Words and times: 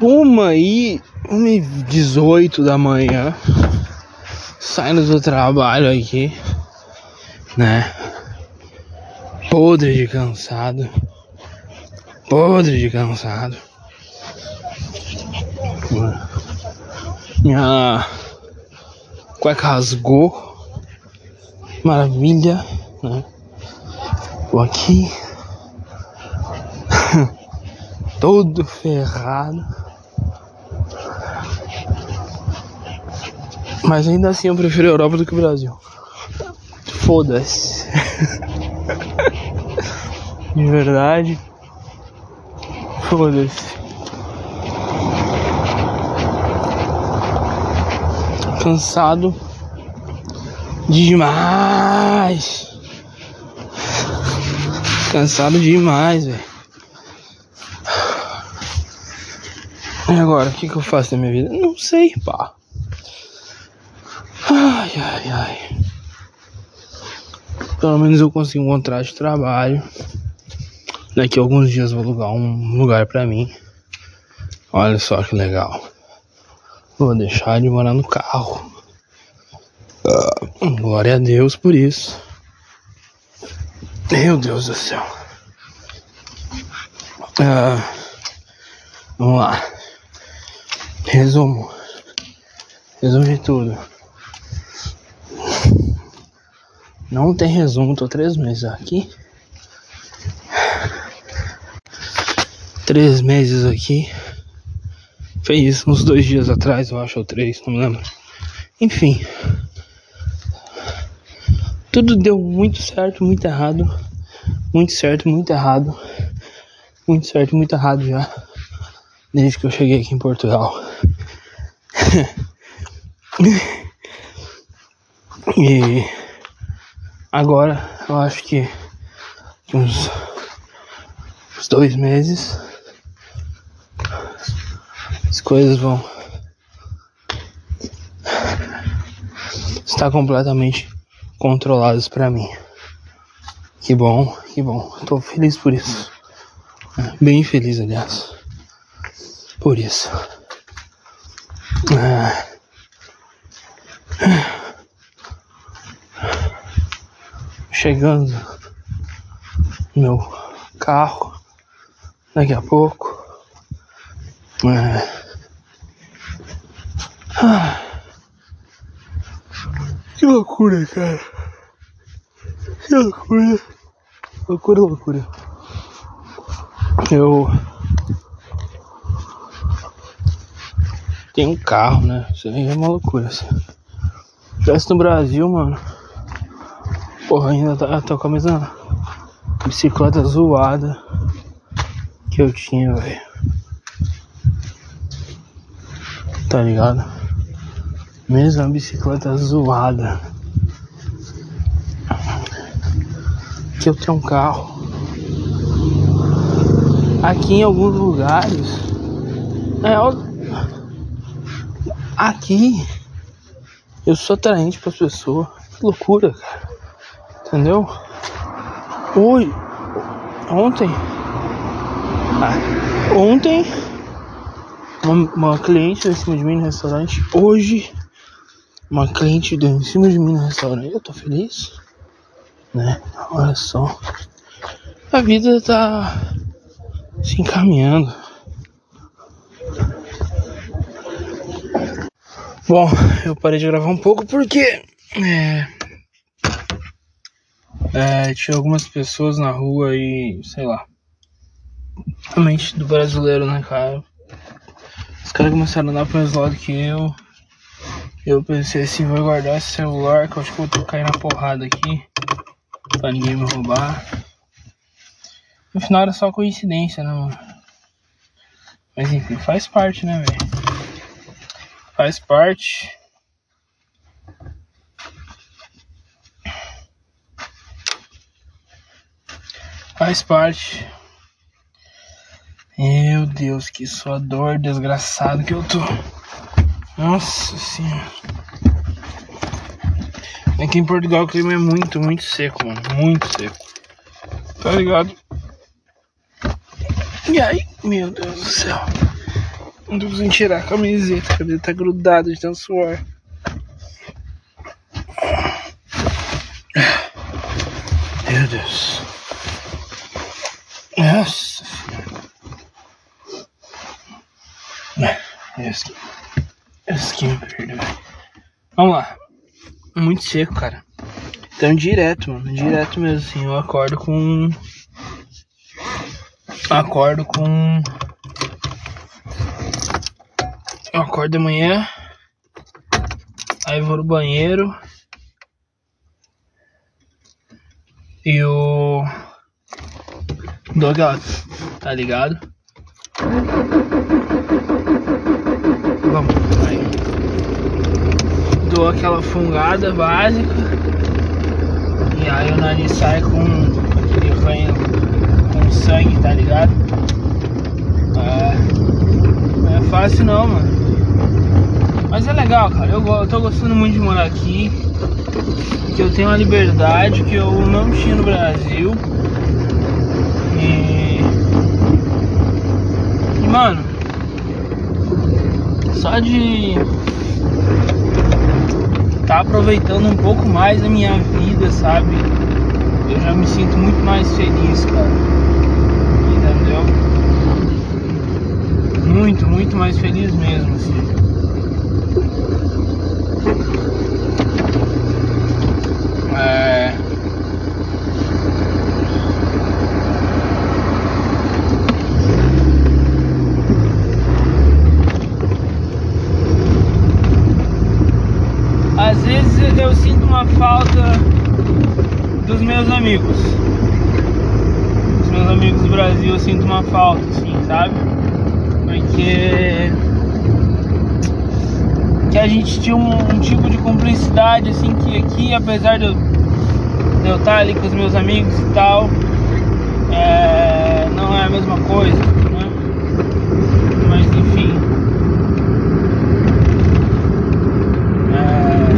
Uma 0.00 0.54
e. 0.54 1.00
Uma 1.28 1.48
e 1.48 1.60
18 1.60 2.62
da 2.62 2.78
manhã. 2.78 3.34
Saindo 4.60 5.04
do 5.04 5.20
trabalho 5.20 5.90
aqui. 5.90 6.32
Né? 7.56 7.92
Podre 9.50 9.94
de 9.94 10.06
cansado. 10.06 10.88
Podre 12.30 12.78
de 12.78 12.90
cansado. 12.90 13.56
Minha 17.42 18.06
cueca 19.40 19.66
rasgou. 19.66 20.56
Maravilha, 21.82 22.64
né? 23.02 23.24
Tô 24.50 24.60
aqui. 24.60 25.10
Todo 28.20 28.64
ferrado. 28.64 29.87
Mas 33.88 34.06
ainda 34.06 34.28
assim 34.28 34.48
eu 34.48 34.54
prefiro 34.54 34.86
a 34.86 34.90
Europa 34.90 35.16
do 35.16 35.24
que 35.24 35.32
o 35.32 35.40
Brasil. 35.40 35.74
Foda-se. 36.84 37.86
De 40.54 40.66
verdade. 40.66 41.40
Foda-se. 43.08 43.78
Cansado 48.62 49.34
demais. 50.86 52.68
Cansado 55.10 55.58
demais, 55.58 56.26
velho. 56.26 56.44
E 60.10 60.12
agora, 60.12 60.50
o 60.50 60.52
que, 60.52 60.68
que 60.68 60.76
eu 60.76 60.82
faço 60.82 61.16
na 61.16 61.22
minha 61.22 61.32
vida? 61.32 61.48
Não 61.58 61.74
sei, 61.78 62.12
pá. 62.22 62.57
Ai, 64.50 64.92
ai, 64.96 65.30
ai. 65.30 65.78
Pelo 67.80 67.98
menos 67.98 68.20
eu 68.20 68.30
consigo 68.30 68.64
um 68.64 68.68
contrato 68.68 69.06
de 69.06 69.14
trabalho. 69.14 69.82
Daqui 71.14 71.38
a 71.38 71.42
alguns 71.42 71.70
dias 71.70 71.92
vou 71.92 72.02
alugar 72.02 72.30
um 72.30 72.76
lugar 72.76 73.06
pra 73.06 73.26
mim. 73.26 73.54
Olha 74.72 74.98
só 74.98 75.22
que 75.22 75.34
legal. 75.34 75.88
Vou 76.98 77.16
deixar 77.16 77.60
de 77.60 77.68
morar 77.68 77.94
no 77.94 78.06
carro. 78.06 78.72
Uh, 80.04 80.76
glória 80.76 81.16
a 81.16 81.18
Deus 81.18 81.54
por 81.54 81.74
isso. 81.74 82.20
Meu 84.10 84.36
Deus 84.36 84.66
do 84.66 84.74
céu. 84.74 85.04
Uh, 87.40 87.82
vamos 89.18 89.40
lá. 89.40 89.62
Resumo. 91.04 91.70
Resumo 93.00 93.24
de 93.24 93.38
tudo. 93.38 93.78
Não 97.10 97.34
tem 97.34 97.48
resumo, 97.48 97.96
tô 97.96 98.06
três 98.06 98.36
meses 98.36 98.64
aqui. 98.64 99.08
Três 102.84 103.22
meses 103.22 103.64
aqui. 103.64 104.06
Fez 105.42 105.76
isso 105.76 105.90
uns 105.90 106.04
dois 106.04 106.26
dias 106.26 106.50
atrás, 106.50 106.90
eu 106.90 107.00
acho, 107.00 107.18
ou 107.18 107.24
três, 107.24 107.62
não 107.66 107.72
me 107.72 107.80
lembro. 107.80 108.02
Enfim. 108.78 109.24
Tudo 111.90 112.14
deu 112.14 112.38
muito 112.38 112.82
certo, 112.82 113.24
muito 113.24 113.46
errado. 113.46 113.88
Muito 114.74 114.92
certo, 114.92 115.26
muito 115.28 115.50
errado. 115.50 115.98
Muito 117.06 117.26
certo, 117.26 117.56
muito 117.56 117.74
errado 117.74 118.06
já. 118.06 118.30
Desde 119.32 119.58
que 119.58 119.64
eu 119.64 119.70
cheguei 119.70 120.02
aqui 120.02 120.14
em 120.14 120.18
Portugal. 120.18 120.74
e 125.56 126.17
agora 127.30 127.88
eu 128.08 128.18
acho 128.18 128.42
que 128.44 128.68
uns, 129.74 130.10
uns 131.56 131.68
dois 131.68 131.94
meses 131.94 132.58
as 135.28 135.40
coisas 135.40 135.78
vão 135.78 136.02
estar 139.84 140.10
completamente 140.10 140.88
controladas 141.38 142.08
para 142.08 142.30
mim. 142.30 142.48
Que 143.80 143.94
bom, 143.94 144.36
que 144.54 144.62
bom. 144.62 144.90
Tô 145.06 145.20
feliz 145.20 145.56
por 145.56 145.72
isso. 145.72 146.10
Bem 147.20 147.42
feliz, 147.42 147.80
aliás. 147.80 148.34
Por 149.60 149.78
isso. 149.78 150.10
É. 151.92 152.48
Chegando 157.80 158.34
meu 159.94 160.18
carro 160.80 161.40
daqui 162.34 162.52
a 162.52 162.60
pouco. 162.60 163.06
É. 164.64 165.28
Que 170.16 170.26
loucura, 170.26 170.84
cara. 170.86 171.20
Que 172.84 172.94
loucura. 172.96 173.60
Loucura, 174.48 174.80
loucura. 174.80 175.28
Eu. 177.12 177.46
Tenho 181.32 181.50
um 181.50 181.56
carro, 181.56 182.04
né? 182.04 182.26
Isso 182.34 182.48
aí 182.48 182.68
é 182.68 182.74
uma 182.74 182.88
loucura. 182.88 183.28
Assim. 183.28 183.46
Se 184.80 184.90
no 184.90 184.98
Brasil, 184.98 185.48
mano. 185.48 185.97
Porra, 187.28 187.50
ainda 187.50 187.76
tá, 187.76 188.00
tô 188.00 188.16
com 188.16 188.28
a 188.28 188.30
mesma 188.30 188.72
bicicleta 189.66 190.24
zoada 190.24 190.98
que 192.30 192.40
eu 192.40 192.50
tinha, 192.50 192.94
velho. 192.94 193.20
Tá 196.48 196.62
ligado? 196.62 197.04
Mesma 198.26 198.66
bicicleta 198.70 199.36
zoada. 199.36 200.18
Que 203.78 203.90
eu 203.90 203.94
tenho 203.94 204.16
um 204.16 204.22
carro. 204.22 204.88
Aqui 207.22 207.56
em 207.56 207.62
alguns 207.62 207.94
lugares. 207.94 208.68
É, 209.84 209.94
aqui 212.16 212.86
eu 214.06 214.16
sou 214.16 214.32
atraente 214.32 214.78
para 214.78 214.88
as 214.88 214.96
pessoas. 214.96 215.46
Que 215.76 215.84
loucura, 215.84 216.32
cara. 216.32 216.67
Entendeu? 217.48 217.88
Oi. 219.16 219.50
Ontem. 220.50 220.88
Ah, 222.42 223.14
ontem. 223.16 223.64
Uma, 225.02 225.34
uma 225.34 225.58
cliente 225.58 226.08
em 226.08 226.14
cima 226.14 226.36
de 226.36 226.44
mim 226.44 226.56
no 226.56 226.64
restaurante. 226.64 227.24
Hoje 227.34 227.90
uma 228.90 229.08
cliente 229.08 229.56
deu 229.56 229.70
em 229.70 229.82
cima 229.82 230.10
de 230.10 230.18
mim 230.18 230.34
no 230.34 230.44
restaurante. 230.44 230.92
Eu 230.92 231.00
tô 231.00 231.14
feliz, 231.14 231.72
né? 232.74 233.00
Olha 233.30 233.54
só. 233.54 233.98
A 235.10 235.22
vida 235.22 235.58
tá 235.62 236.34
se 237.22 237.40
encaminhando. 237.40 238.14
Bom, 242.68 242.90
eu 243.24 243.34
parei 243.34 243.58
de 243.58 243.66
gravar 243.66 243.88
um 243.88 243.96
pouco 243.96 244.26
porque 244.26 244.82
é, 245.16 245.66
é, 247.94 248.34
tinha 248.34 248.56
algumas 248.56 248.86
pessoas 248.86 249.38
na 249.38 249.50
rua 249.50 249.96
e 249.96 250.40
sei 250.44 250.66
lá. 250.66 250.86
Realmente 252.30 252.76
do 252.78 252.86
brasileiro, 252.86 253.46
né, 253.46 253.62
cara? 253.62 254.02
Os 255.24 255.32
caras 255.32 255.52
começaram 255.52 255.88
a 255.88 255.92
andar 255.92 256.14
mesmo 256.14 256.40
lado 256.40 256.56
que 256.56 256.72
eu. 256.72 257.14
Eu 258.26 258.42
pensei 258.44 258.82
assim, 258.82 259.06
vou 259.06 259.22
guardar 259.22 259.56
esse 259.56 259.70
celular 259.70 260.28
que 260.28 260.36
eu 260.36 260.42
acho 260.42 260.52
que 260.52 260.58
vou 260.60 260.84
cair 260.84 261.04
na 261.04 261.12
porrada 261.12 261.64
aqui. 261.64 262.02
Pra 263.00 263.12
ninguém 263.12 263.36
me 263.36 263.50
roubar. 263.52 264.04
No 265.72 265.80
final 265.80 266.02
era 266.02 266.12
só 266.12 266.30
coincidência. 266.32 267.02
Né, 267.04 267.38
Mas 268.96 269.12
enfim, 269.12 269.36
faz 269.36 269.66
parte, 269.66 270.04
né, 270.04 270.24
velho? 270.26 270.50
Faz 271.96 272.18
parte. 272.18 272.97
Faz 279.98 280.22
parte. 280.22 280.86
Meu 282.78 283.26
Deus, 283.26 283.68
que 283.68 283.84
só 283.84 284.20
dor 284.20 284.56
desgraçado 284.56 285.42
que 285.42 285.52
eu 285.52 285.64
tô. 285.64 285.80
Nossa 286.96 287.58
senhora. 287.58 288.06
Aqui 290.62 290.78
em 290.78 290.84
Portugal 290.84 291.24
o 291.24 291.26
clima 291.26 291.52
é 291.52 291.56
muito, 291.56 291.98
muito 292.00 292.22
seco, 292.22 292.64
mano. 292.64 292.80
Muito 292.94 293.26
seco. 293.36 293.56
Tá 294.62 294.70
ligado? 294.70 295.12
E 297.28 297.40
aí, 297.40 297.66
meu 297.82 298.12
Deus 298.12 298.36
do 298.36 298.44
céu. 298.44 298.78
Não 299.88 299.98
tô 299.98 300.06
conseguindo 300.06 300.34
tirar 300.34 300.58
a 300.58 300.62
camiseta, 300.62 301.32
a 301.32 301.38
camiseta 301.38 301.64
tá 301.64 301.72
grudada 301.72 302.32
de 302.32 302.40
tanto 302.40 302.56
suor. 302.56 303.00
Meu 308.30 308.46
Deus. 308.46 309.07
Nossa 311.12 311.64
senhora. 311.64 312.28
Esse. 315.58 315.94
Esse 316.86 317.14
aqui 317.14 317.26
me 317.26 317.38
perdeu. 317.38 317.78
Vamos 318.76 318.92
lá. 318.92 319.16
Muito 319.96 320.22
seco, 320.22 320.54
cara. 320.54 320.84
Então 321.56 321.74
direto, 321.74 322.30
mano. 322.30 322.52
Direto 322.52 323.00
mesmo, 323.00 323.26
assim. 323.26 323.44
Eu 323.44 323.56
acordo 323.56 323.96
com. 323.96 324.50
Acordo 326.68 327.24
com. 327.24 327.82
Eu 330.92 331.02
acordo 331.02 331.32
de 331.32 331.38
manhã. 331.38 331.88
Aí 333.66 333.80
vou 333.80 333.96
no 333.96 334.04
banheiro. 334.04 334.78
E 338.24 338.44
o. 338.44 339.02
aquela. 340.86 341.18
Tá 341.80 341.94
ligado? 341.94 342.38
Vamos, 346.12 346.34
aí. 346.66 346.80
Dou 348.74 348.88
aquela 348.88 349.20
fungada 349.20 349.92
básica. 349.92 350.54
E 352.24 352.30
aí 352.30 352.52
o 352.52 352.56
nariz 352.56 352.92
sai 352.92 353.20
com 353.20 353.40
aquele 353.40 354.32
ranho 354.40 354.74
com 355.52 355.70
sangue, 355.70 356.18
tá 356.20 356.32
ligado? 356.32 356.72
É, 358.16 358.54
não 359.56 359.76
é 359.76 359.80
fácil 359.90 360.24
não, 360.24 360.46
mano. 360.46 360.78
Mas 362.10 362.26
é 362.26 362.32
legal, 362.32 362.70
cara. 362.70 362.90
Eu, 362.90 363.06
eu 363.06 363.26
tô 363.26 363.40
gostando 363.40 363.74
muito 363.74 363.94
de 363.94 364.00
morar 364.00 364.24
aqui 364.24 364.70
que 365.94 366.02
eu 366.02 366.10
tenho 366.10 366.28
uma 366.28 366.36
liberdade 366.36 367.24
que 367.24 367.34
eu 367.34 367.50
não 367.66 367.90
tinha 367.90 368.14
no 368.14 368.22
Brasil. 368.22 368.92
E, 370.60 371.20
mano, 373.46 373.82
só 375.94 376.18
de 376.20 376.74
tá 379.26 379.40
aproveitando 379.40 380.08
um 380.08 380.16
pouco 380.16 380.48
mais 380.48 380.80
da 380.80 380.88
minha 380.88 381.12
vida, 381.18 381.70
sabe? 381.70 382.16
Eu 383.10 383.20
já 383.20 383.34
me 383.34 383.46
sinto 383.46 383.76
muito 383.76 384.02
mais 384.04 384.30
feliz, 384.36 384.84
cara. 384.86 385.10
Entendeu? 386.36 386.82
Muito, 389.06 389.46
muito 389.46 389.76
mais 389.76 389.98
feliz 389.98 390.32
mesmo, 390.34 390.74
assim. 390.74 390.94
É... 396.36 396.94
Às 408.96 409.24
vezes 409.24 409.78
eu 409.78 409.94
sinto 409.94 410.24
uma 410.24 410.44
falta 410.44 411.02
dos 412.46 412.57
meus 412.68 412.88
amigos. 412.92 413.36
Meus 415.32 415.48
amigos 415.48 415.82
do 415.82 415.88
Brasil 415.88 416.34
eu 416.34 416.38
sinto 416.38 416.64
uma 416.64 416.84
falta, 416.84 417.24
assim, 417.30 417.52
sabe? 417.66 417.94
Porque 418.84 419.90
que 422.30 422.38
a 422.38 422.46
gente 422.46 422.80
tinha 422.80 422.94
um, 422.94 423.14
um, 423.14 423.40
tipo 423.40 423.68
de 423.68 423.78
cumplicidade 423.78 424.70
assim 424.70 424.94
que 424.94 425.18
aqui 425.18 425.52
apesar 425.52 425.98
de 425.98 426.04
eu, 426.04 426.14
de 426.14 427.28
eu 427.28 427.36
estar 427.36 427.58
ali 427.58 427.74
com 427.74 427.86
os 427.86 427.92
meus 427.92 428.14
amigos 428.14 428.56
e 428.60 428.64
tal 428.74 429.10
é, 430.12 431.08
não 431.16 431.36
é 431.36 431.44
a 431.44 431.50
mesma 431.50 431.76
coisa 431.80 432.16
né? 432.16 432.70
mas 434.08 434.26
enfim 434.26 434.72
é, 438.34 438.88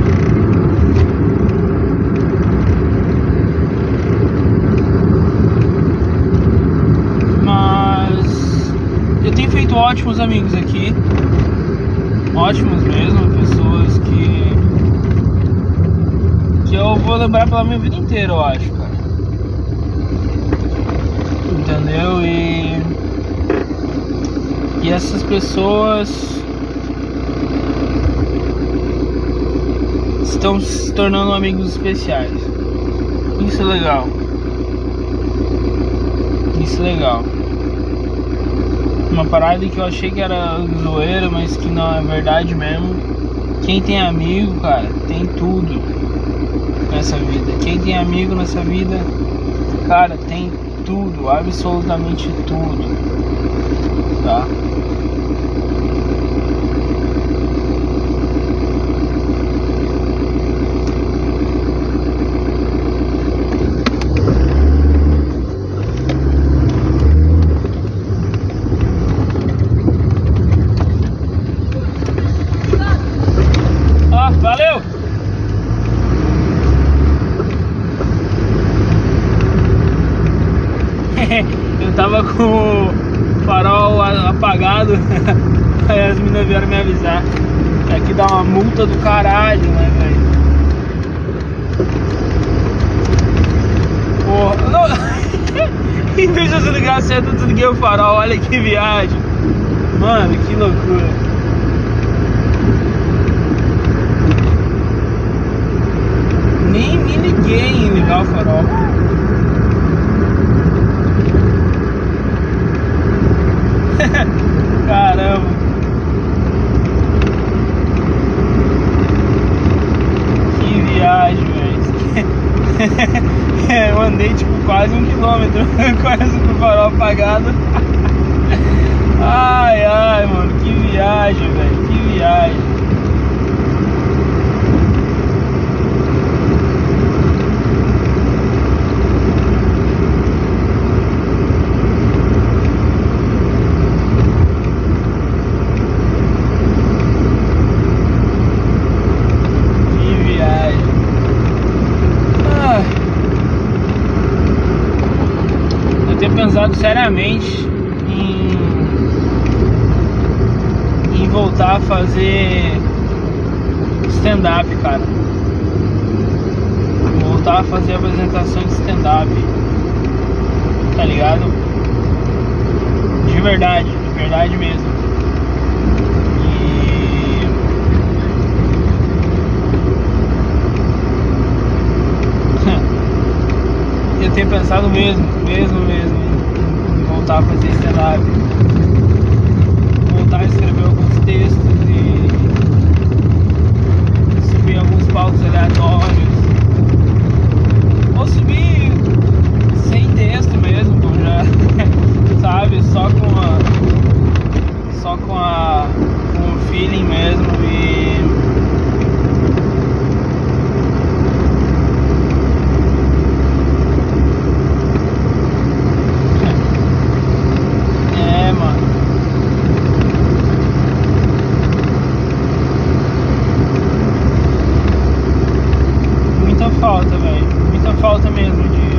mas 7.43 8.75
eu 9.25 9.32
tenho 9.32 9.50
feito 9.50 9.75
ótimos 9.75 10.19
amigos 10.31 10.55
aqui 10.55 10.94
ótimos 12.37 12.85
mesmo, 12.85 13.29
pessoas 13.37 13.99
que 13.99 14.50
que 16.69 16.77
eu 16.77 16.94
vou 16.94 17.17
lembrar 17.17 17.49
pela 17.49 17.65
minha 17.65 17.81
vida 17.81 17.97
inteira, 17.97 18.32
eu 18.32 18.41
acho, 18.41 18.71
cara. 18.71 18.91
Entendeu? 21.59 22.23
E 22.23 22.81
e 24.85 24.91
essas 24.93 25.25
pessoas 25.25 26.41
estão 30.23 30.61
se 30.61 30.93
tornando 30.93 31.33
amigos 31.33 31.71
especiais. 31.71 32.31
Isso 33.44 33.62
é 33.62 33.65
legal. 33.65 34.06
Isso 36.62 36.81
é 36.83 36.85
legal 36.85 37.25
uma 39.11 39.25
parada 39.27 39.69
que 39.69 39.79
eu 39.79 39.85
achei 39.85 40.11
que 40.11 40.21
era 40.21 40.59
zoeira, 40.83 41.29
mas 41.29 41.57
que 41.57 41.69
não 41.69 41.95
é 41.95 42.01
verdade 42.03 42.55
mesmo. 42.55 42.97
Quem 43.62 43.83
tem 43.83 44.01
amigo, 44.01 44.61
cara, 44.61 44.89
tem 45.07 45.27
tudo 45.27 45.81
nessa 46.91 47.19
vida. 47.19 47.53
Quem 47.62 47.79
tem 47.79 47.97
amigo 47.97 48.35
nessa 48.35 48.62
vida, 48.62 49.05
cara, 49.87 50.17
tem 50.17 50.51
tudo, 50.85 51.29
absolutamente 51.29 52.33
tudo. 52.47 52.87
Tá? 54.23 54.47
tava 81.95 82.25
com 82.25 82.42
o 82.42 82.90
farol 83.47 84.02
apagado. 84.02 84.99
Aí 85.88 86.11
as 86.11 86.19
meninas 86.19 86.49
vieram 86.49 86.66
me 86.66 86.80
avisar. 86.80 87.23
Aqui 87.95 88.12
dá 88.12 88.26
uma 88.26 88.42
multa 88.42 88.87
do 88.87 88.99
caralho, 88.99 89.62
né, 89.62 89.88
velho? 89.99 90.19
Porra, 94.26 94.57
não. 94.71 94.88
de 96.16 96.25
eu 96.25 96.33
desligar 96.61 96.99
a 96.99 97.00
seta, 97.00 97.28
eu 97.28 97.35
desliguei 97.35 97.66
o 97.66 97.75
farol. 97.76 98.16
Olha 98.16 98.37
que 98.37 98.59
viagem. 98.59 99.21
Mano, 100.00 100.37
que 100.38 100.57
loucura. 100.57 101.29
Em 107.30 107.88
ligar 107.88 108.22
o 108.22 108.25
farol. 108.25 108.64
Caramba. 114.87 115.50
Que 120.58 120.80
viagem, 120.80 121.44
velho. 121.44 121.80
Eu 123.90 124.00
andei 124.02 124.32
tipo 124.34 124.50
quase 124.64 124.94
um 124.94 125.04
quilômetro, 125.04 125.66
quase 126.02 126.38
com 126.40 126.52
o 126.52 126.54
farol 126.56 126.88
apagado. 126.88 127.54
Ai, 129.20 129.84
ai, 129.84 130.26
mano, 130.26 130.52
que 130.60 130.70
viagem, 130.70 131.52
velho, 131.52 131.87
que 131.87 131.99
viagem. 132.12 132.70
pensado 156.40 156.75
seriamente 157.11 157.69
em, 161.19 161.29
voltar 161.29 161.76
a 161.76 161.81
fazer 161.81 162.73
stand-up, 164.09 164.69
cara. 164.83 165.00
Voltar 167.23 167.61
a 167.61 167.64
fazer 167.64 167.95
apresentação 167.95 168.62
de 168.62 168.73
stand-up. 168.73 169.29
Tá 170.97 171.05
ligado? 171.05 171.45
De 173.26 173.40
verdade, 173.40 173.88
de 173.88 174.19
verdade 174.19 174.57
mesmo. 174.57 174.90
E. 184.21 184.25
Eu 184.25 184.31
tenho 184.33 184.49
pensado 184.49 184.88
mesmo, 184.90 185.25
mesmo, 185.45 185.81
mesmo, 185.81 186.19
em 186.25 186.29
voltar 187.21 187.39
a 187.39 187.43
fazer 187.43 187.69
stand-up. 187.73 188.25
Voltar 190.17 190.41
a 190.41 190.45
escrever 190.45 190.85
alguns 190.85 191.19
textos 191.27 191.61
e 191.87 192.29
subir 194.50 194.79
alguns 194.79 195.07
palcos 195.09 195.45
aleatórios. 195.45 196.31
Ou 198.19 198.27
subir 198.27 198.93
sem 199.91 200.09
texto 200.12 200.57
mesmo, 200.59 200.99
já, 201.23 201.45
sabe? 202.41 202.83
Só 202.85 203.11
com 203.11 203.39
a. 203.39 203.59
Só 205.03 205.19
com 205.19 205.37
a. 205.37 205.87
com 206.37 206.55
o 206.55 206.59
feeling 206.71 207.05
mesmo 207.05 207.45
e. 207.65 208.00
É, 218.50 218.53
mano. 218.53 218.79
Muita 226.41 226.71
falta, 226.81 227.17
velho. 227.17 227.47
Muita 227.71 227.93
falta 227.95 228.31
mesmo 228.31 228.62
de 228.65 228.91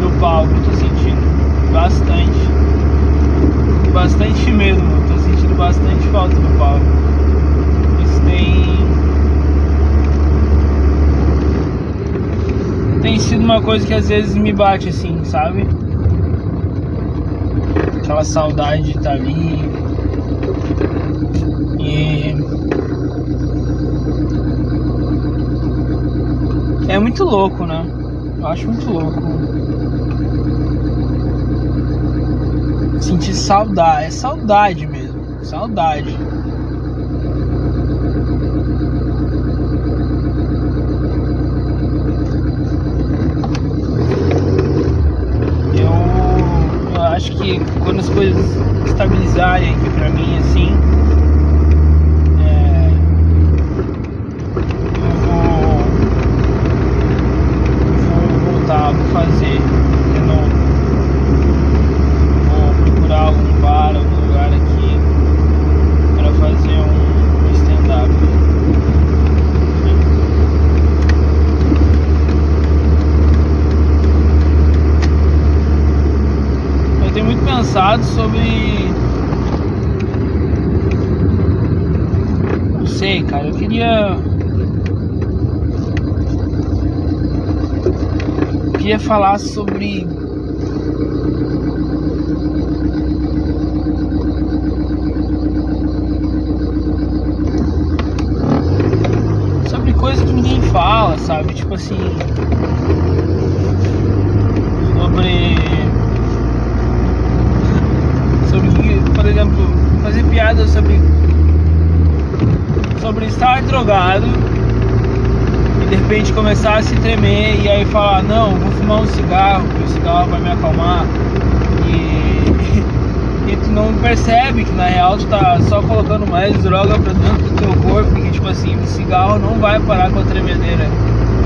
do 0.00 0.10
palco. 0.20 0.52
Eu 0.54 0.62
tô 0.64 0.72
sentindo 0.72 1.72
bastante. 1.72 2.48
Bastante 3.92 4.50
mesmo. 4.50 4.82
Eu 4.82 5.02
tô 5.08 5.18
sentindo 5.22 5.54
bastante 5.56 6.06
falta 6.08 6.34
do 6.34 6.58
palco. 6.58 6.84
Isso 8.04 8.20
tem. 8.22 8.64
Tem 13.00 13.18
sido 13.18 13.44
uma 13.44 13.53
coisa 13.64 13.86
que 13.86 13.94
às 13.94 14.08
vezes 14.08 14.34
me 14.36 14.52
bate 14.52 14.90
assim, 14.90 15.24
sabe? 15.24 15.66
Aquela 17.96 18.22
saudade 18.22 18.82
de 18.82 18.98
estar 18.98 19.12
ali. 19.12 19.58
E. 21.80 22.34
É 26.88 26.98
muito 26.98 27.24
louco, 27.24 27.64
né? 27.64 27.86
Eu 28.38 28.46
acho 28.46 28.66
muito 28.66 28.90
louco. 28.90 29.22
Sentir 33.00 33.34
saudade. 33.34 34.04
É 34.04 34.10
saudade 34.10 34.86
mesmo. 34.86 35.42
Saudade. 35.42 36.18
Eu, 45.76 45.90
eu 46.94 47.02
acho 47.24 47.32
que 47.38 47.58
quando 47.82 48.00
as 48.00 48.08
coisas 48.10 48.44
estabilizarem 48.86 49.74
aqui 49.74 49.90
pra 49.90 50.10
mim, 50.10 50.36
assim. 50.36 50.68
é, 52.38 52.90
eu 55.00 55.10
vou 55.24 56.04
vou 58.10 58.52
voltar, 58.52 58.92
vou 58.92 59.06
fazer 59.06 59.58
de 60.12 60.20
novo. 60.20 60.52
Vou 62.50 62.74
procurar 62.84 63.20
algum 63.20 63.60
bar, 63.62 63.96
algum 63.96 64.26
lugar 64.26 64.48
aqui 64.52 64.98
para 66.18 66.30
fazer 66.34 66.78
um 66.78 67.50
stand-up. 67.54 68.10
Eu 77.04 77.12
tenho 77.12 77.26
muito 77.26 77.44
pensado 77.44 78.02
sobre. 78.04 78.38
Não 82.78 82.86
sei, 82.86 83.22
cara, 83.24 83.48
eu 83.48 83.54
queria. 83.54 84.18
queria 88.78 88.93
falar 89.04 89.38
sobre 89.38 90.06
sobre 99.68 99.92
coisas 99.94 100.24
que 100.24 100.32
ninguém 100.32 100.62
fala, 100.62 101.18
sabe? 101.18 101.52
Tipo 101.52 101.74
assim, 101.74 101.98
sobre 105.04 105.56
sobre 108.50 109.00
por 109.14 109.26
exemplo, 109.26 109.66
fazer 110.02 110.24
piada 110.24 110.66
sobre 110.66 110.98
sobre 113.00 113.26
estar 113.26 113.62
drogado 113.62 114.53
e 115.84 115.86
de 115.86 115.96
repente 115.96 116.32
começar 116.32 116.78
a 116.78 116.82
se 116.82 116.94
tremer 116.96 117.60
e 117.62 117.68
aí 117.68 117.84
falar, 117.84 118.22
não, 118.22 118.54
vou 118.54 118.70
fumar 118.72 119.02
um 119.02 119.06
cigarro, 119.06 119.64
que 119.68 119.84
o 119.84 119.88
cigarro 119.88 120.30
vai 120.30 120.40
me 120.40 120.50
acalmar 120.50 121.04
e, 121.86 123.52
e 123.52 123.56
tu 123.56 123.70
não 123.70 123.92
percebe 123.94 124.64
que 124.64 124.72
na 124.72 124.86
real 124.86 125.18
tu 125.18 125.26
tá 125.26 125.58
só 125.68 125.82
colocando 125.82 126.26
mais 126.26 126.56
droga 126.62 126.98
pra 126.98 127.12
dentro 127.12 127.44
do 127.44 127.56
teu 127.56 127.90
corpo 127.90 128.14
que 128.14 128.30
tipo 128.30 128.48
assim, 128.48 128.76
o 128.76 128.86
cigarro 128.86 129.38
não 129.38 129.58
vai 129.58 129.78
parar 129.80 130.10
com 130.10 130.20
a 130.20 130.24
tremedeira 130.24 130.86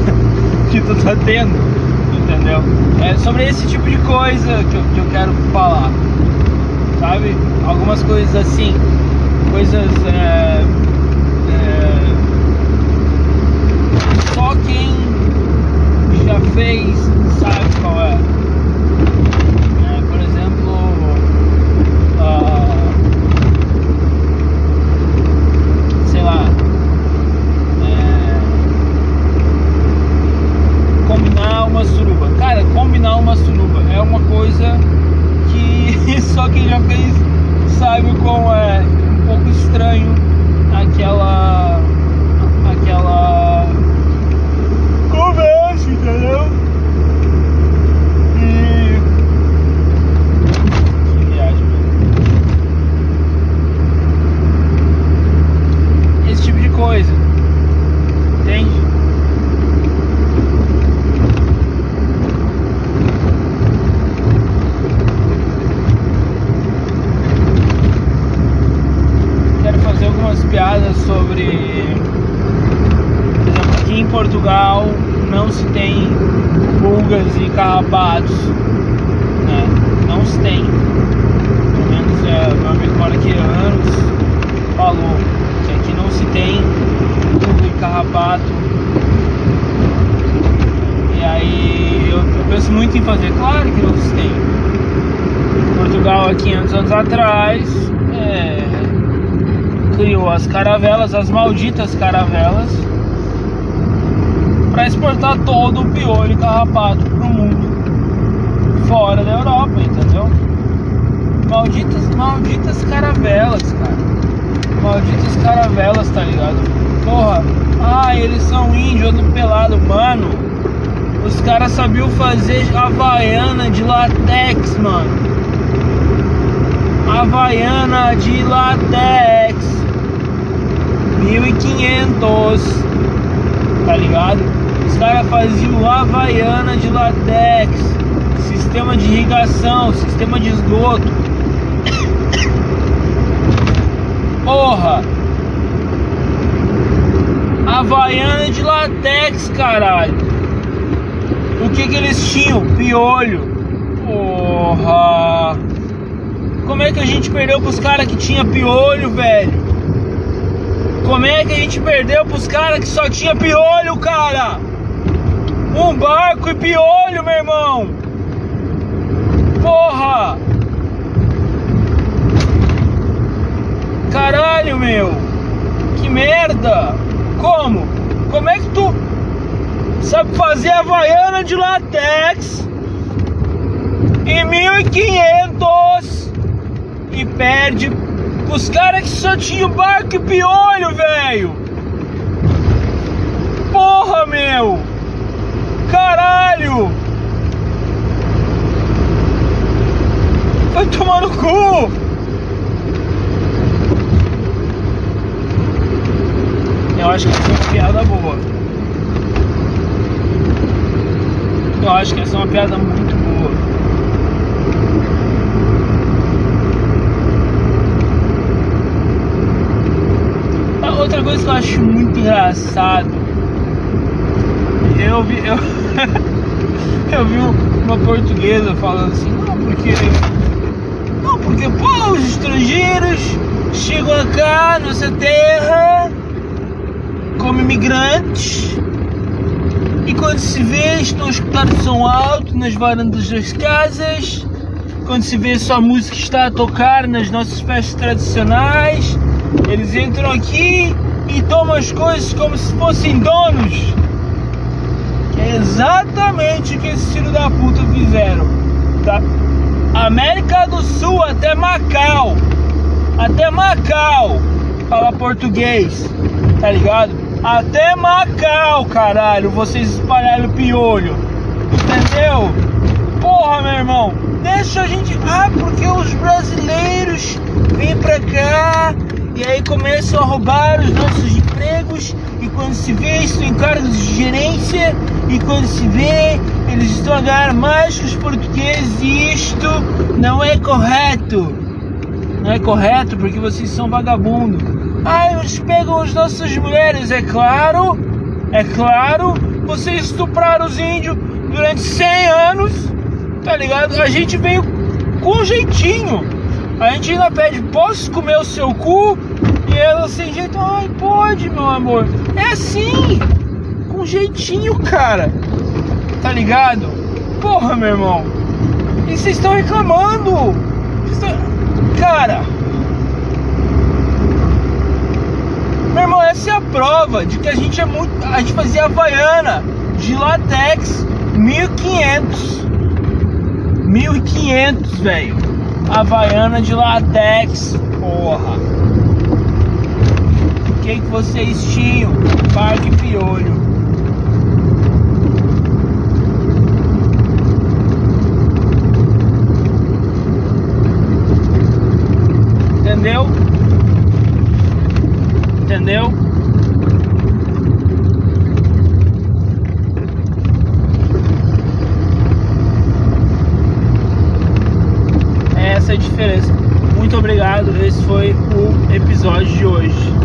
que 0.71 0.81
tu 0.81 0.95
tá 1.03 1.17
tendo, 1.25 1.55
entendeu? 2.17 2.63
É 3.03 3.17
sobre 3.17 3.45
esse 3.45 3.67
tipo 3.67 3.89
de 3.89 3.99
coisa 3.99 4.65
que 4.71 4.77
eu, 4.77 4.83
que 4.95 4.99
eu 4.99 5.07
quero 5.11 5.33
falar, 5.53 5.91
sabe? 7.01 7.37
Algumas 7.67 8.03
coisas 8.05 8.37
assim, 8.37 8.73
coisas 9.51 9.91
é, 10.07 10.63
só 14.39 14.55
quem 14.65 14.89
já 16.25 16.39
fez 16.55 16.97
sabe 17.41 17.75
qual 17.83 18.01
é. 18.01 18.15
É, 19.85 20.01
por 20.09 20.21
exemplo, 20.21 20.79
ah, 22.21 22.87
sei 26.07 26.23
lá, 26.23 26.45
é, 27.83 28.39
combinar 31.09 31.65
uma 31.65 31.85
suruba. 31.85 32.31
Cara, 32.39 32.65
combinar 32.73 33.17
uma 33.17 33.35
suruba 33.35 33.83
é 33.93 34.01
uma 34.01 34.21
coisa 34.21 34.79
que 35.51 36.21
só 36.33 36.49
quem 36.49 36.69
já 36.69 36.79
fez 36.83 37.13
sabe 37.77 38.15
como 38.23 38.53
é 38.53 38.85
um 38.85 39.27
pouco 39.27 39.49
estranho 39.51 40.15
aquela 40.73 41.81
aquela 42.71 43.67
conversa, 45.19 45.91
entendeu? 45.91 46.47
E 48.37 49.01
que 51.11 51.25
viagem, 51.27 51.67
velho. 51.67 51.91
Esse 56.31 56.43
tipo 56.43 56.61
de 56.61 56.69
coisa. 56.71 57.13
Entende? 58.41 58.81
Quero 69.63 69.79
fazer 69.81 70.07
algumas 70.07 70.45
piadas 70.45 70.97
sobre 70.99 71.99
por 73.35 73.49
exemplo, 73.49 73.75
aqui 73.83 74.01
em 74.01 74.07
Portugal 74.07 74.87
não 75.31 75.51
se 75.51 75.65
tem 75.67 76.09
carrapatos, 77.59 78.37
né? 79.49 79.67
Não 80.07 80.25
se 80.25 80.39
tem. 80.39 80.65
Pelo 80.65 81.91
menos 81.91 82.25
é, 82.25 82.55
meu 82.55 82.71
amigo 82.71 83.03
aqui 83.03 83.35
há 83.37 83.43
anos 83.43 83.89
falou 84.77 85.17
que 85.67 85.73
aqui 85.73 85.93
não 85.97 86.09
se 86.09 86.25
tem 86.27 86.63
pulga 87.33 87.67
e 87.67 87.81
carrapato. 87.81 88.45
E 91.19 91.25
aí 91.25 92.09
eu, 92.13 92.19
eu 92.19 92.45
penso 92.49 92.71
muito 92.71 92.97
em 92.97 93.03
fazer, 93.03 93.33
claro 93.33 93.69
que 93.73 93.83
não 93.83 93.97
se 93.97 94.15
tem. 94.15 94.31
Portugal 95.77 96.29
há 96.29 96.35
500 96.37 96.75
anos 96.75 96.93
atrás 96.93 97.93
é, 98.15 98.63
criou 99.97 100.31
as 100.31 100.47
caravelas, 100.47 101.13
as 101.13 101.29
malditas 101.29 101.93
caravelas, 101.97 102.71
para 104.79 104.87
exportar 104.87 105.37
todo 105.39 105.81
o 105.81 105.85
piolho 105.87 106.39
carrapato 106.39 107.05
para 107.05 107.27
o 107.27 107.35
mundo 107.35 108.87
fora 108.87 109.25
da 109.25 109.33
Europa, 109.33 109.73
entendeu? 109.81 110.31
Malditas, 111.51 112.09
malditas 112.15 112.85
caravelas, 112.85 113.73
cara. 113.73 113.97
Malditas 114.81 115.37
caravelas, 115.43 116.09
tá 116.11 116.23
ligado? 116.23 116.57
Porra, 117.05 117.43
ah, 117.83 118.15
eles 118.15 118.41
são 118.45 118.73
índios 118.73 119.13
do 119.15 119.25
pelado, 119.33 119.77
mano. 119.79 120.29
Os 121.27 121.41
caras 121.41 121.73
sabiam 121.73 122.09
fazer 122.11 122.65
havaiana 122.77 123.69
de 123.73 123.83
latex, 123.83 124.79
mano. 124.79 125.11
Havaiana 127.09 128.15
de 128.15 128.45
latex 128.45 129.57
1500 131.25 132.89
Tá 133.85 133.97
ligado? 133.97 134.68
Os 134.87 134.97
caras 134.97 135.27
faziam 135.29 135.89
Havaiana 135.89 136.77
de 136.77 136.89
latex 136.89 137.71
Sistema 138.47 138.97
de 138.97 139.05
irrigação, 139.05 139.93
sistema 139.93 140.39
de 140.39 140.49
esgoto 140.49 141.09
Porra 144.45 145.03
Havaiana 147.67 148.51
de 148.51 148.63
latex, 148.63 149.49
caralho 149.51 150.15
O 151.65 151.71
que 151.71 151.89
que 151.89 151.97
eles 151.97 152.33
tinham? 152.33 152.67
Piolho 152.77 153.41
Porra 154.07 155.59
como 156.69 156.83
é 156.83 156.93
que 156.93 157.01
a 157.01 157.07
gente 157.07 157.31
perdeu 157.31 157.63
pros 157.63 157.81
caras 157.81 158.07
que 158.07 158.15
tinha 158.15 158.45
piolho, 158.45 159.09
velho? 159.11 159.51
Como 161.07 161.25
é 161.25 161.43
que 161.43 161.53
a 161.53 161.57
gente 161.57 161.81
perdeu 161.81 162.27
pros 162.27 162.47
caras 162.47 162.81
que 162.81 162.87
só 162.87 163.09
tinha 163.09 163.35
piolho, 163.35 163.97
cara? 163.97 164.61
Um 165.79 165.95
barco 165.95 166.51
e 166.51 166.55
piolho, 166.55 167.23
meu 167.23 167.33
irmão. 167.33 167.89
Porra! 169.63 170.37
Caralho, 174.11 174.79
meu. 174.79 175.13
Que 175.97 176.09
merda. 176.09 176.95
Como? 177.41 177.87
Como 178.31 178.51
é 178.51 178.59
que 178.59 178.69
tu 178.71 178.93
sabe 180.03 180.35
fazer 180.35 180.71
havaiana 180.71 181.45
de 181.45 181.55
latex 181.55 182.69
em 184.27 184.45
1500? 184.45 185.39
e 187.19 187.25
perde 187.25 187.91
os 188.49 188.69
caras 188.69 189.03
que 189.03 189.09
só 189.09 189.37
tinham 189.37 189.69
barco 189.71 190.15
e 190.15 190.19
piolho, 190.21 190.95
velho. 190.95 191.57
Porra, 193.73 194.25
meu. 194.27 194.79
Caralho. 195.91 196.91
Vai 200.75 200.87
tomar 200.87 201.23
no 201.23 201.31
cu. 201.31 201.91
Eu 206.99 207.11
acho 207.11 207.27
que 207.27 207.33
essa 207.33 207.43
é 207.43 207.55
uma 207.55 207.73
piada 207.73 208.05
boa. 208.05 208.37
Eu 211.83 211.93
acho 211.93 212.15
que 212.15 212.21
essa 212.21 212.37
é 212.37 212.39
uma 212.39 212.47
piada 212.47 212.77
muito 212.77 213.17
boa. 213.17 213.69
outra 221.09 221.23
coisa 221.23 221.43
que 221.43 221.49
eu 221.49 221.55
acho 221.55 221.81
muito 221.81 222.19
engraçado. 222.19 223.28
Eu 225.19 225.25
vi. 225.25 225.39
Eu, 225.39 225.57
eu 227.19 227.27
vi 227.27 227.39
uma 227.39 227.99
portuguesa 227.99 228.73
falando 228.77 229.13
assim, 229.13 229.29
não, 229.29 229.59
porque. 229.59 229.93
Não, 231.25 231.39
porque 231.41 231.69
pô, 231.71 232.13
os 232.13 232.21
estrangeiros 232.21 233.21
chegam 233.73 234.25
cá, 234.37 234.79
nossa 234.79 235.11
terra, 235.11 236.09
como 237.37 237.59
imigrantes. 237.59 238.79
E 240.07 240.15
quando 240.15 240.39
se 240.39 240.63
vê, 240.63 241.01
estão 241.01 241.27
a 241.27 241.31
escutar 241.31 241.67
o 241.67 241.83
som 241.83 242.07
alto 242.07 242.57
nas 242.57 242.75
varandas 242.75 243.29
das 243.29 243.53
casas. 243.53 244.47
Quando 245.05 245.25
se 245.25 245.37
vê 245.37 245.59
só 245.59 245.79
a 245.79 245.81
música 245.81 246.15
está 246.15 246.47
a 246.47 246.51
tocar 246.53 247.09
nas 247.09 247.29
nossas 247.29 247.61
festas 247.61 247.95
tradicionais 247.95 249.19
eles 249.69 249.95
entram 249.95 250.31
aqui 250.31 250.95
e 251.29 251.43
tomam 251.43 251.75
as 251.75 251.91
coisas 251.91 252.33
como 252.35 252.57
se 252.57 252.73
fossem 252.75 253.19
donos. 253.19 254.08
Exatamente 255.55 256.77
o 256.77 256.81
que 256.81 256.89
esses 256.89 257.13
filhos 257.13 257.33
da 257.33 257.51
puta 257.51 257.83
fizeram. 257.95 258.47
Tá? 259.05 259.21
América 259.95 260.67
do 260.67 260.83
Sul 260.83 261.23
até 261.23 261.55
Macau. 261.55 262.37
Até 263.19 263.51
Macau. 263.51 264.41
Fala 264.89 265.13
português. 265.13 266.09
Tá 266.61 266.71
ligado? 266.71 267.13
Até 267.43 267.97
Macau, 267.97 268.85
caralho. 268.87 269.51
Vocês 269.51 269.95
espalharam 269.95 270.51
piolho. 270.51 271.17
Entendeu? 271.73 272.51
Porra, 273.21 273.63
meu 273.63 273.73
irmão. 273.73 274.13
Deixa 274.43 274.83
a 274.83 274.87
gente. 274.87 275.19
Ah, 275.27 275.51
porque 275.59 275.87
os 275.87 276.13
brasileiros 276.15 277.39
vêm 277.75 277.97
pra 277.97 278.21
cá 278.21 278.95
e 279.35 279.45
aí 279.45 279.63
começam 279.63 280.21
a 280.21 280.25
roubar 280.25 280.81
os 280.81 280.91
nossos 280.91 281.37
empregos 281.37 282.15
e 282.41 282.49
quando 282.51 282.75
se 282.75 282.93
vê 282.93 283.19
estão 283.19 283.43
em 283.43 283.55
cargos 283.55 283.97
de 283.97 284.15
gerência 284.15 284.95
e 285.29 285.39
quando 285.41 285.67
se 285.67 285.87
vê 285.89 286.41
eles 286.71 286.91
estão 286.91 287.15
a 287.15 287.21
ganhar 287.21 287.55
mais 287.55 287.99
que 287.99 288.05
os 288.05 288.15
portugueses 288.17 289.01
e 289.03 289.33
isto 289.33 289.67
não 290.19 290.43
é 290.43 290.57
correto. 290.59 291.53
Não 292.43 292.53
é 292.53 292.59
correto 292.59 293.17
porque 293.17 293.39
vocês 293.41 293.69
são 293.71 293.89
vagabundos. 293.91 294.63
Ah, 295.05 295.33
eles 295.33 295.59
pegam 295.59 296.01
as 296.01 296.15
nossas 296.15 296.57
mulheres, 296.57 297.11
é 297.11 297.23
claro, 297.23 297.99
é 298.53 298.63
claro, 298.65 299.35
vocês 299.67 300.07
estupraram 300.07 300.67
os 300.67 300.79
índios 300.79 301.17
durante 301.51 301.81
100 301.81 302.27
anos, 302.27 302.73
tá 303.45 303.57
ligado? 303.57 304.01
A 304.01 304.09
gente 304.09 304.37
veio 304.37 304.63
com 305.21 305.45
jeitinho. 305.45 306.25
A 306.81 306.91
gente 306.93 307.11
ainda 307.11 307.31
pede, 307.31 307.61
posso 307.63 308.11
comer 308.13 308.39
o 308.39 308.45
seu 308.45 308.73
cu? 308.73 309.19
E 309.69 309.77
ela 309.77 310.09
sem 310.09 310.33
jeito, 310.33 310.57
ai, 310.59 310.89
pode, 310.99 311.51
meu 311.51 311.69
amor. 311.69 312.07
É 312.37 312.53
assim, 312.53 313.19
com 313.91 314.05
jeitinho, 314.05 314.79
cara. 314.79 315.33
Tá 316.23 316.33
ligado? 316.33 316.89
Porra, 317.41 317.77
meu 317.77 317.89
irmão. 317.89 318.25
E 319.07 319.17
vocês 319.17 319.37
estão 319.37 319.55
reclamando. 319.55 320.55
Cara. 321.99 322.43
Meu 325.93 326.03
irmão, 326.03 326.23
essa 326.23 326.51
é 326.51 326.53
a 326.53 326.61
prova 326.61 327.27
de 327.27 327.39
que 327.39 327.49
a 327.49 327.55
gente 327.55 327.81
é 327.81 327.85
muito. 327.85 328.25
A 328.25 328.39
gente 328.39 328.53
fazia 328.53 328.85
Havaiana 328.85 329.65
de 329.99 330.15
latex 330.15 331.05
1500. 331.35 332.67
1500, 333.85 334.99
velho. 335.01 335.37
Havaiana 335.91 336.61
de 336.61 336.75
latex, 336.75 337.75
porra. 337.99 338.68
Que, 340.89 341.01
que 341.03 341.07
vocês 341.09 341.63
tinham? 341.75 342.11
Parque 342.55 342.91
Piolho. 342.97 343.53
Entendeu? 352.81 353.27
Entendeu? 355.61 356.11
essa 365.55 365.93
é 365.93 365.97
a 365.97 365.99
diferença. 365.99 366.51
Muito 366.97 367.15
obrigado, 367.19 367.77
esse 367.85 368.03
foi 368.05 368.33
o 368.33 368.95
episódio 368.95 369.55
de 369.55 369.67
hoje. 369.67 370.18